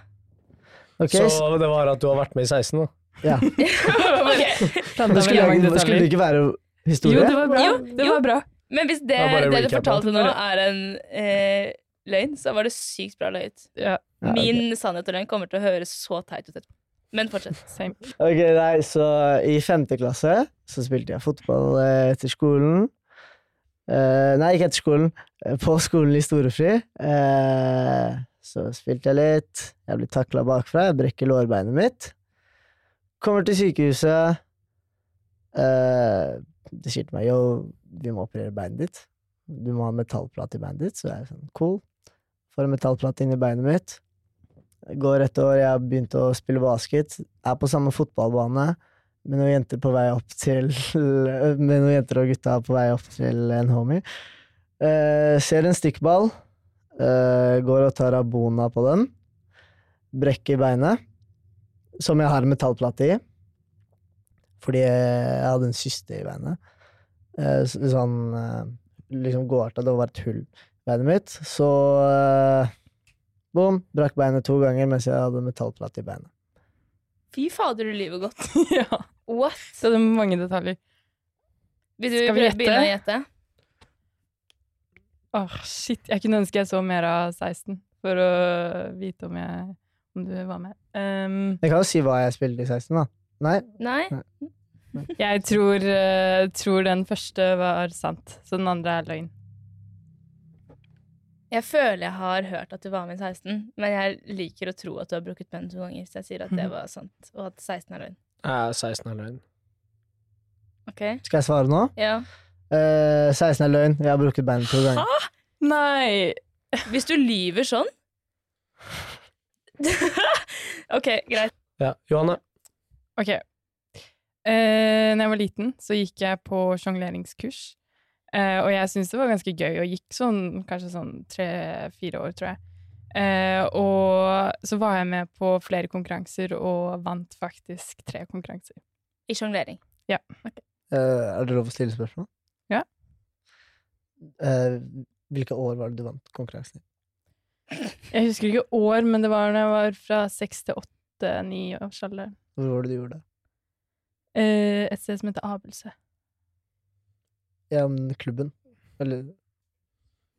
[0.99, 1.31] Okay.
[1.31, 2.91] Så det var at du har vært med i 16, da?
[3.25, 3.39] ja.
[4.33, 4.53] okay.
[4.61, 6.45] Det skulle, det skulle ikke være
[6.89, 7.23] historie?
[7.23, 7.65] Jo, det var bra.
[7.65, 8.39] Jo, det var bra.
[8.77, 9.19] Men hvis det,
[9.53, 10.81] Det du fortalte nå, er en
[11.15, 11.75] eh,
[12.11, 13.69] løgn, så var det sykt bra løyet.
[13.77, 14.35] Ja, Ja, okay.
[14.39, 16.73] Min sannhet og løgn kommer til å høres så teit ut etterpå.
[17.17, 17.59] Men fortsett.
[17.77, 17.95] same.
[18.19, 19.07] Ok, nei, så
[19.47, 20.35] i femte klasse
[20.69, 22.89] så spilte jeg fotball eh, etter skolen.
[23.87, 25.13] Uh, nei, ikke etter skolen.
[25.47, 26.73] eh, På skolen i Storefri.
[26.99, 29.63] Uh, så spilte jeg litt.
[29.87, 30.89] Jeg blir takla bakfra.
[30.89, 32.09] Jeg brekker lårbeinet mitt.
[33.23, 34.43] Kommer til sykehuset.
[35.57, 36.43] Uh,
[36.75, 37.39] de sier til meg yo,
[38.03, 39.05] vi må operere beinet ditt.
[39.47, 40.99] Du må ha metallplate i beinet ditt.
[41.01, 41.79] Så jeg er sånn cool.
[42.57, 43.97] Får en metallplate inn i beinet mitt.
[44.97, 47.19] Går et år, jeg har begynt å spille basket.
[47.45, 48.71] Er på samme fotballbane
[49.27, 50.69] med noen jenter på vei opp til
[51.59, 54.01] Med noen jenter og gutta på vei opp til en homie.
[54.81, 56.31] Eh, ser en stikkball.
[56.97, 59.05] eh, går og tar abona på den.
[60.17, 61.03] Brekker beinet,
[62.01, 63.19] som jeg har en metallplate i.
[64.65, 66.57] Fordi jeg hadde en syste i beinet.
[67.69, 68.15] Så- sånn
[69.13, 69.85] liksom gåarta.
[69.85, 70.47] Det var et hull
[70.87, 71.37] beinet mitt.
[71.47, 71.67] Så
[72.01, 72.73] uh,
[73.57, 76.31] Boom, brakk beinet to ganger mens jeg hadde metallplate i beinet.
[77.33, 78.43] Fy fader, du lyver godt.
[78.79, 79.01] ja.
[79.29, 79.59] What?
[79.75, 80.77] Så det er mange detaljer.
[82.01, 83.17] Vil du Skal vi begynne å gjette?
[85.37, 86.03] Åh, shit.
[86.09, 88.31] Jeg kunne ønske jeg så mer av 16 for å
[88.97, 89.65] vite om, jeg,
[90.17, 90.77] om du var med.
[90.97, 93.07] Um, Jeg kan jo si hva jeg spilte i 16, da.
[93.45, 94.05] Nei, Nei?
[95.19, 99.27] jeg tror, uh, tror den første var sant, så den andre er løgn.
[101.57, 104.75] Jeg føler jeg har hørt at du var med i 16, men jeg liker å
[104.77, 107.31] tro at du har brukt penn to ganger, så jeg sier at det var sant,
[107.37, 108.17] og at 16 er løgn.
[108.45, 109.39] Ja, 16 er løgn.
[110.91, 111.03] Ok?
[111.27, 111.81] skal jeg svare nå?
[111.99, 112.19] Ja.
[112.69, 113.97] Uh, 16 er løgn.
[114.03, 115.27] Jeg har brukt penn to ganger.
[115.65, 116.35] Nei!
[116.93, 117.89] Hvis du lyver sånn
[120.97, 121.55] Ok, greit.
[121.81, 122.37] Ja, Johanne.
[123.17, 123.33] Ok.
[124.47, 127.63] Uh, når jeg var liten, så gikk jeg på sjongleringsskurs.
[128.37, 132.35] Eh, og jeg syntes det var ganske gøy, og gikk sånn kanskje sånn tre-fire år,
[132.37, 132.63] tror jeg.
[133.17, 138.77] Eh, og så var jeg med på flere konkurranser, og vant faktisk tre konkurranser.
[139.27, 139.81] I sjonglering.
[140.93, 142.29] Eh, er det lov å stille spørsmål?
[142.71, 142.83] Ja.
[144.39, 144.77] Eh,
[145.33, 146.83] hvilke år var det du vant konkurransen?
[146.83, 146.85] i?
[148.13, 152.03] Jeg husker ikke år, men det var når jeg var fra seks til åtte-ni års
[152.07, 152.31] alder.
[152.55, 153.25] Hvor var det du gjorde det?
[154.37, 155.91] Eh, et sted som heter Abelse.
[157.73, 158.53] Ja, klubben?
[159.01, 159.25] Eller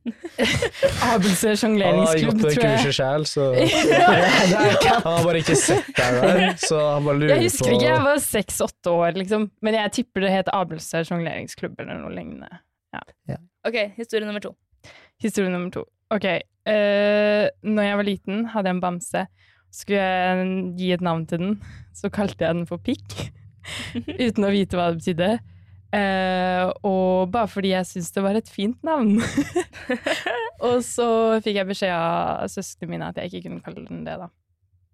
[1.01, 2.77] Han har sjongleringsklubb, gått på det tror jeg.
[2.77, 4.93] kurset sjæl, så Ja.
[5.03, 8.05] Han har bare ikke sett deg der, så han bare lurer Jeg husker ikke, jeg
[8.05, 9.49] var seks-åtte år, liksom.
[9.65, 12.61] Men jeg tipper det het Abelse sjongleringsklubb eller noe lignende.
[13.67, 14.53] Ok, historie nummer to.
[15.19, 15.83] Historie nummer to.
[16.13, 16.23] Ok.
[16.67, 19.25] Uh, når jeg var liten, hadde jeg en bamse.
[19.75, 20.47] Skulle jeg
[20.79, 21.57] gi et navn til den,
[21.95, 23.17] så kalte jeg den for Pikk.
[24.07, 25.31] uten å vite hva det betydde.
[25.97, 29.17] Eh, og bare fordi jeg syntes det var et fint navn.
[30.67, 31.07] og så
[31.45, 34.29] fikk jeg beskjed av søsknene mine at jeg ikke kunne kalle den det, da.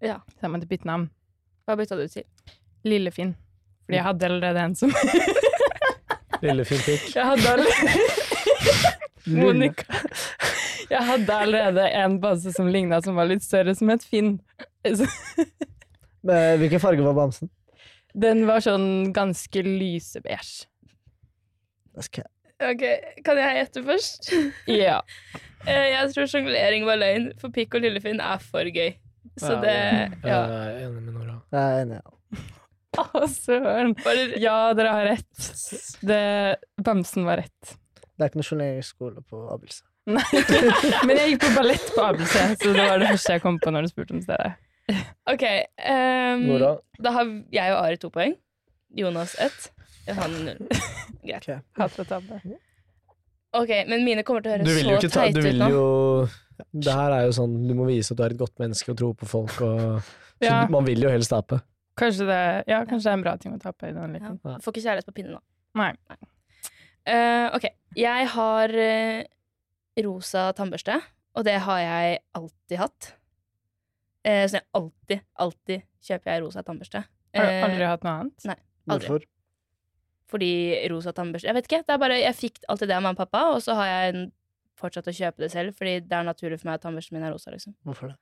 [0.04, 0.18] Ja.
[0.36, 1.08] Så jeg måtte bytte navn.
[1.64, 2.26] Hva bytta du til?
[2.88, 3.34] Lillefinn.
[3.84, 4.92] Fordi jeg hadde allerede en som
[6.44, 7.10] Lillefinn fikk.
[7.16, 8.00] Jeg hadde allerede
[9.24, 10.00] Monica.
[10.90, 14.34] Jeg hadde allerede en bamse som ligna, som var litt større, som het Finn.
[14.84, 17.48] Hvilken farge var bamsen?
[18.12, 20.68] Den var sånn ganske lysebeige.
[22.02, 22.24] Skal
[22.64, 22.82] Ok,
[23.24, 24.32] Kan jeg gjette først?
[24.82, 25.00] Ja.
[25.64, 28.90] Eh, jeg tror sjonglering var løgn, for Pikk og Lillefinn er for gøy.
[29.40, 30.40] Så Ja, det Jeg Ja.
[30.44, 31.36] er enig med Nora.
[31.54, 32.00] Jeg er enig.
[32.04, 32.42] Ja.
[33.00, 33.94] Å, søren.
[34.42, 35.46] Ja, dere har rett.
[36.04, 36.18] Det,
[36.84, 37.72] bamsen var rett.
[38.12, 39.80] Det er ikke noe journeringsskole på Abelse.
[40.06, 40.20] Nei.
[41.08, 43.72] Men jeg gikk på ballett på Abelse, så det var det første jeg kom på
[43.72, 44.52] når du spurte om stedet.
[45.32, 45.44] ok.
[45.80, 46.74] um, Nora.
[47.00, 48.36] da har jeg og Ari to poeng.
[48.94, 49.70] Jonas ett.
[50.12, 50.34] Han.
[51.24, 51.48] Greit.
[51.78, 52.40] Hater å tape.
[53.54, 55.68] Ok, men mine kommer til å høre høres så ta teite Du ut vil nå.
[55.70, 55.84] jo
[56.74, 58.98] Det her er jo sånn Du må vise at du er et godt menneske og
[58.98, 60.00] tro på folk og
[60.42, 60.64] Så Ja.
[60.68, 61.60] man vil jo helst tape.
[61.96, 64.40] Kanskje det, ja, kanskje det er en bra ting å tape i den leken.
[64.42, 64.56] Ja.
[64.60, 65.40] Får ikke kjærlighet på pinnen nå.
[65.78, 65.92] Nei.
[67.06, 67.68] Eh, ok.
[67.96, 69.20] Jeg har uh,
[70.04, 70.98] rosa tannbørste,
[71.38, 73.10] og det har jeg alltid hatt.
[74.26, 77.04] Uh, så jeg alltid, alltid kjøper jeg rosa tannbørste.
[77.38, 78.48] Har du aldri hatt noe annet?
[78.50, 78.58] Nei.
[78.90, 79.12] Aldri.
[79.14, 79.28] Hvorfor?
[80.30, 80.48] Fordi
[80.90, 83.22] rosa tannbørste Jeg vet ikke, det er bare, jeg fikk alltid det av mamma og
[83.24, 84.24] pappa, og så har jeg
[84.80, 87.34] fortsatt å kjøpe det selv, fordi det er naturlig for meg at tannbørsten min er
[87.34, 87.74] rosa, liksom.
[87.86, 88.16] Hvorfor det?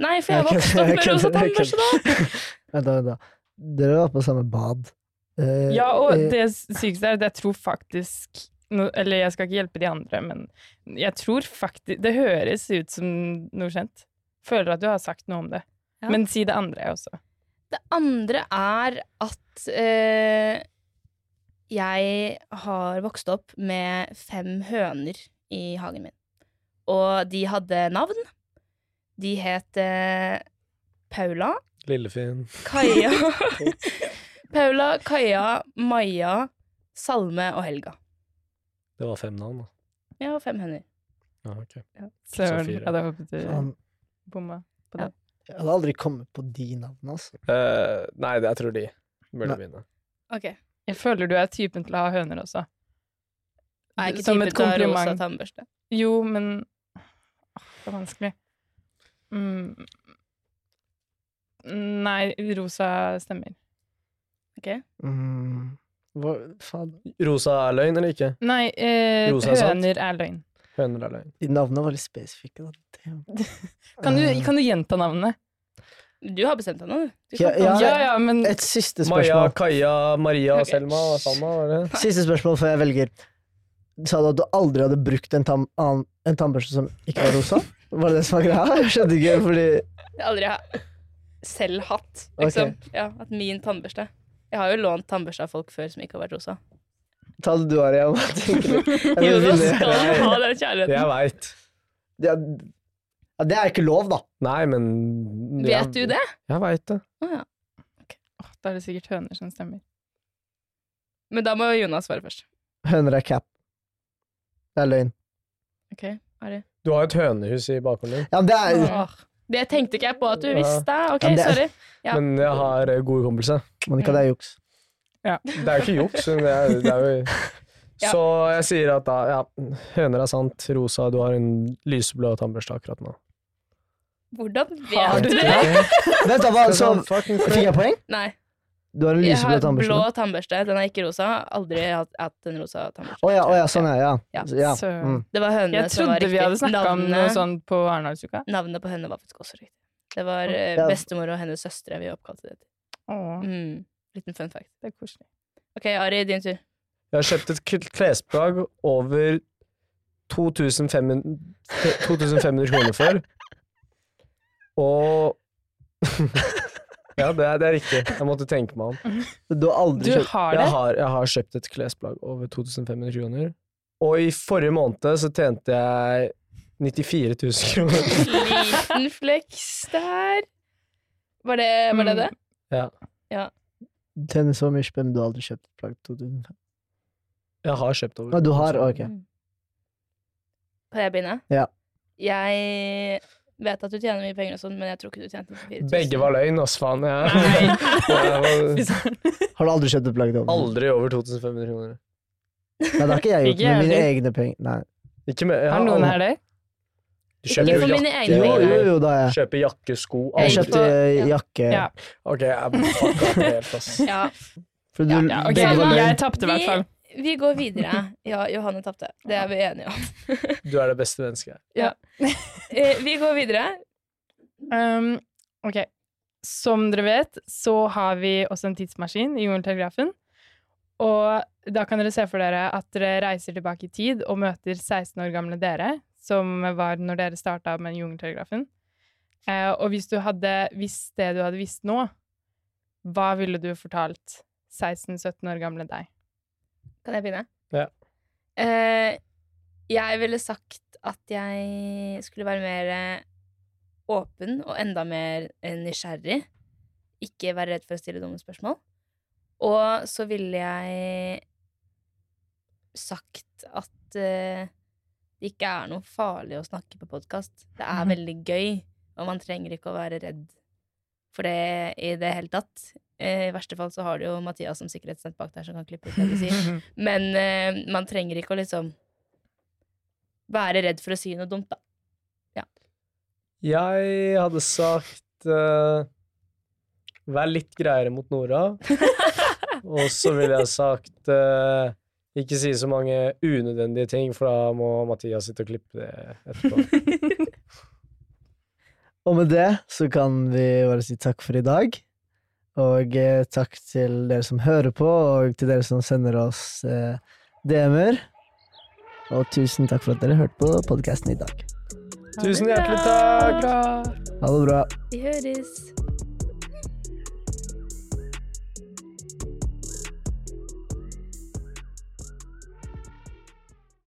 [0.00, 2.14] Nei, for jeg vokste opp med rosa tannbørste, da!
[2.76, 3.16] Vent da, vent da.
[3.80, 4.92] Dere var på samme bad.
[5.40, 9.46] Eh, Ja, og eh, det sykeste er at jeg tror faktisk no, Eller jeg skal
[9.48, 10.46] ikke hjelpe de andre, men
[11.00, 13.10] jeg tror faktisk Det høres ut som
[13.50, 14.06] noe kjent.
[14.46, 15.60] Føler at du har sagt noe om det.
[16.00, 16.08] Ja.
[16.14, 17.12] Men si det andre også.
[17.74, 20.62] Det andre er at eh,
[21.70, 25.18] jeg har vokst opp med fem høner
[25.54, 26.16] i hagen min.
[26.90, 28.22] Og de hadde navn.
[29.20, 30.40] De het eh,
[31.12, 31.52] Paula,
[31.88, 32.44] Lillefin.
[32.64, 33.10] Kaja
[34.54, 36.48] Paula, Kaja, Maja,
[36.96, 37.94] Salme og Helga.
[38.98, 39.68] Det var fem navn, da.
[40.20, 40.82] Ja, fem høner.
[41.46, 41.78] Ja, ok.
[42.28, 42.74] Søren, fire.
[42.74, 43.70] jeg hadde håpet du
[44.30, 44.58] bomma
[44.92, 45.12] på det.
[45.48, 47.38] jeg hadde aldri kommet på de navnene, altså.
[47.48, 48.84] Uh, nei, det jeg tror de
[49.30, 49.84] burde begynne.
[50.36, 50.50] Ok.
[50.90, 52.64] Jeg føler du er typen til å ha høner også.
[54.00, 55.66] Er ikke Som typen et til å ha rosa tannbørste.
[55.94, 56.50] Jo, men
[56.96, 58.32] Åh, Det er vanskelig.
[59.30, 59.86] Mm.
[62.06, 62.88] Nei, rosa
[63.22, 63.52] stemmer.
[64.60, 64.68] Ok.
[65.04, 65.74] Mm,
[66.20, 66.32] hva
[66.64, 66.94] faen?
[67.24, 68.30] Rosa er løgn eller ikke?
[68.44, 69.74] Nei, eh, Rosa er sant.
[69.84, 70.38] høner er løgn.
[70.78, 71.30] Høner er løgn.
[71.40, 72.72] De navnene var litt spesifikke, da.
[73.04, 73.22] Damn.
[74.02, 75.36] Kan du, Eh, kan du gjenta navnet?
[76.20, 77.36] Du har bestemt deg nå, du.
[77.40, 77.74] Ja, ja.
[78.04, 79.24] Ja, men Et siste spørsmål.
[79.24, 79.52] Maja.
[79.56, 80.74] Kaja, Maria, okay.
[80.76, 81.78] Selma og Sanna, det?
[82.02, 83.12] Siste spørsmål før jeg velger.
[84.08, 87.32] Sa du at du aldri hadde brukt en, tam an- en tannbørste som ikke var
[87.38, 87.60] rosa?
[87.90, 88.76] Var det det som var greia?
[88.82, 90.82] Jeg skjønte ikke, fordi Jeg aldri har
[91.42, 92.74] selv hatt, liksom.
[92.94, 94.04] Ja, at min tannbørste.
[94.52, 96.58] Jeg har jo lånt tannbørste av folk før som ikke har vært rosa.
[97.40, 98.12] Ta det du, har, vil
[99.24, 100.92] Jo, nå skal du ha den Det kjærligheten.
[100.98, 101.50] jeg veit.
[102.20, 102.34] Ja,
[103.40, 104.20] ja, det er ikke lov, da.
[104.44, 104.88] Nei, men
[105.64, 106.20] Vet du det?
[106.50, 106.98] Jeg veit det.
[107.24, 107.40] Å ja.
[108.44, 109.80] Åh, da er det sikkert høner som stemmer.
[111.30, 112.44] Men da må Jonas svare først.
[112.90, 113.44] Høner er cap.
[114.76, 115.10] Det er løgn.
[115.94, 116.04] Ok,
[116.46, 116.62] Ari.
[116.86, 119.16] Du har et hønehus i bakgården din, Ja, det er Åh,
[119.50, 120.96] Det tenkte ikke jeg på at du visste.
[121.16, 121.68] Ok, Ja, men det er- sorry.
[122.04, 122.14] Ja.
[122.20, 123.60] men jeg har eh, gode kompiser.
[123.90, 124.54] Monica, det er juks.
[125.24, 127.24] Det er jo ikke juks, men det er, det er jo
[128.00, 128.08] Ja.
[128.14, 128.20] Så
[128.54, 129.40] jeg sier at da, ja,
[129.98, 130.64] høner er sant.
[130.72, 133.12] Rosa, du har en lyseblå tannbørste akkurat nå.
[134.36, 135.54] Hvordan vet du du det?
[136.28, 136.90] Vent, da, hva, er så
[137.24, 137.96] fikk jeg poeng?
[138.08, 138.28] Nei.
[138.92, 139.88] Du har en Jeg lyseblå har tannbørste?
[139.90, 140.10] blå nå?
[140.14, 140.60] tannbørste.
[140.66, 141.26] Den er ikke rosa.
[141.54, 143.22] Aldri hatt, hatt en rosa tannbørste.
[143.26, 143.94] Å ja, å ja, sånn ja.
[144.00, 144.12] ja.
[144.34, 144.42] Ja.
[144.58, 144.72] ja.
[144.78, 145.04] Søren.
[145.06, 145.20] Mm.
[145.34, 146.30] Det var hønene Jeg som var trodde riktig.
[146.32, 148.42] vi hadde snakka om noe sånt sånn på Arendalsuka.
[148.50, 149.74] Navnet på henne var faktisk også riktig.
[150.16, 150.88] Det var eh, Ja.
[150.90, 152.66] bestemor og hennes søstre vi oppkalte det til.
[153.14, 153.84] Åh, Mm.
[154.18, 154.66] Liten fun fact.
[154.82, 155.26] det er koselig.
[155.78, 156.58] Ok, Ari, din tur.
[157.12, 159.38] Jeg har kjøpt et k- klesplagg over
[160.30, 161.22] 2500,
[162.06, 163.20] 2500 kroner for.
[164.80, 165.36] Og
[167.20, 167.98] Ja, det er, det er riktig.
[168.08, 169.16] Jeg måtte tenke meg om.
[169.52, 170.60] Du har aldri Du kjøpt har det?
[170.62, 173.50] Jeg har, jeg har kjøpt et klesplagg over 2500 kroner.
[174.00, 176.30] Og i forrige måned så tjente jeg
[176.80, 178.06] 94 000 kroner.
[178.70, 180.46] Liten fleks der.
[181.44, 182.16] Var det var det?
[182.16, 182.30] det?
[182.72, 182.86] Ja.
[183.32, 183.48] ja.
[184.32, 186.56] tjener så mye spenn, du har aldri kjøpt et plagg 2005.
[187.68, 189.02] Jeg har kjøpt over Ah, du har, ok.
[189.10, 189.20] Mm.
[190.90, 191.36] Kan jeg begynne?
[191.52, 191.66] Ja.
[192.20, 193.20] Jeg
[193.64, 195.80] vet at du tjener mye penger og sånn, men jeg tror ikke du tjente 94
[195.80, 195.90] 000.
[195.94, 197.04] Begge var løgn, oss faen.
[198.10, 199.16] Søren.
[199.60, 200.52] Har du aldri kjøpt et plagg til over?
[200.54, 201.96] aldri over 2500 kroner.
[202.80, 204.56] Nei, det har ikke jeg gjort med mine egne penger.
[204.64, 204.78] Nei.
[205.28, 206.30] Ikke med, Har noen her det?
[207.40, 209.28] Du Ikke kjøper jo mine jakke, egne Jo, jo, jo, da jeg.
[209.36, 211.26] kjøper jakke, sko Jeg Jeg kjøpte ja.
[211.34, 211.68] jakke.
[211.72, 211.84] Ja.
[212.28, 213.90] Ok, jeg fucka opp helt, ass.
[214.04, 214.22] Ja,
[214.96, 215.94] For du, Ja, Ja, ok, begge var Samme.
[215.94, 216.02] løgn.
[216.10, 216.82] Jeg tapte i hvert fall.
[217.16, 218.04] Vi går videre.
[218.22, 219.10] Ja, Johanne tapte.
[219.24, 220.02] Det er vi enige om.
[220.62, 221.58] Du er det beste mennesket.
[221.74, 221.94] Ja.
[223.06, 223.64] Vi går videre.
[224.70, 225.16] Um,
[225.66, 225.82] ok.
[226.46, 230.12] Som dere vet, så har vi også en tidsmaskin i Jungeltelegrafen.
[231.00, 234.76] Og da kan dere se for dere at dere reiser tilbake i tid og møter
[234.76, 238.66] 16 år gamle dere, som var når dere starta med Jungeltelegrafen.
[239.48, 242.04] Uh, og hvis du hadde visst det du hadde visst nå,
[243.08, 246.08] hva ville du fortalt 16-17 år gamle deg?
[247.04, 247.46] Kan jeg begynne?
[247.72, 247.86] Ja.
[248.60, 249.16] Uh,
[249.90, 253.22] jeg ville sagt at jeg skulle være mer eh,
[254.12, 256.42] åpen og enda mer eh, nysgjerrig.
[257.24, 258.76] Ikke være redd for å stille dumme spørsmål.
[259.64, 261.40] Og så ville jeg
[262.96, 264.68] sagt at uh,
[265.40, 267.66] det ikke er noe farlig å snakke på podkast.
[267.78, 268.10] Det er Mhm.
[268.12, 268.84] veldig gøy,
[269.16, 270.44] og man trenger ikke å være redd
[271.32, 272.92] for det i det hele tatt.
[273.20, 275.84] Eh, I verste fall så har du jo Mathias som sikkerhetsnett bak der som kan
[275.88, 276.80] klippe ut det du sier.
[277.08, 278.88] Men eh, man trenger ikke å liksom
[280.50, 281.78] være redd for å si noe dumt, da.
[282.58, 282.64] Ja.
[283.62, 286.08] Jeg hadde sagt eh,
[287.30, 288.72] Vær litt greiere mot Nora.
[289.84, 291.92] Og så ville jeg sagt eh,
[292.40, 296.10] ikke si så mange unødvendige ting, for da må Mathias sitte og klippe det
[296.50, 297.46] etterpå.
[299.28, 302.00] Og med det så kan vi bare si takk for i dag.
[302.78, 307.18] Og eh, takk til dere som hører på, og til dere som sender oss eh,
[307.66, 308.20] DM-er.
[309.34, 311.66] Og tusen takk for at dere hørte på podkasten i dag.
[312.38, 313.66] Tusen hjertelig takk!
[314.40, 314.84] Ha det bra.
[315.10, 316.09] Vi høres.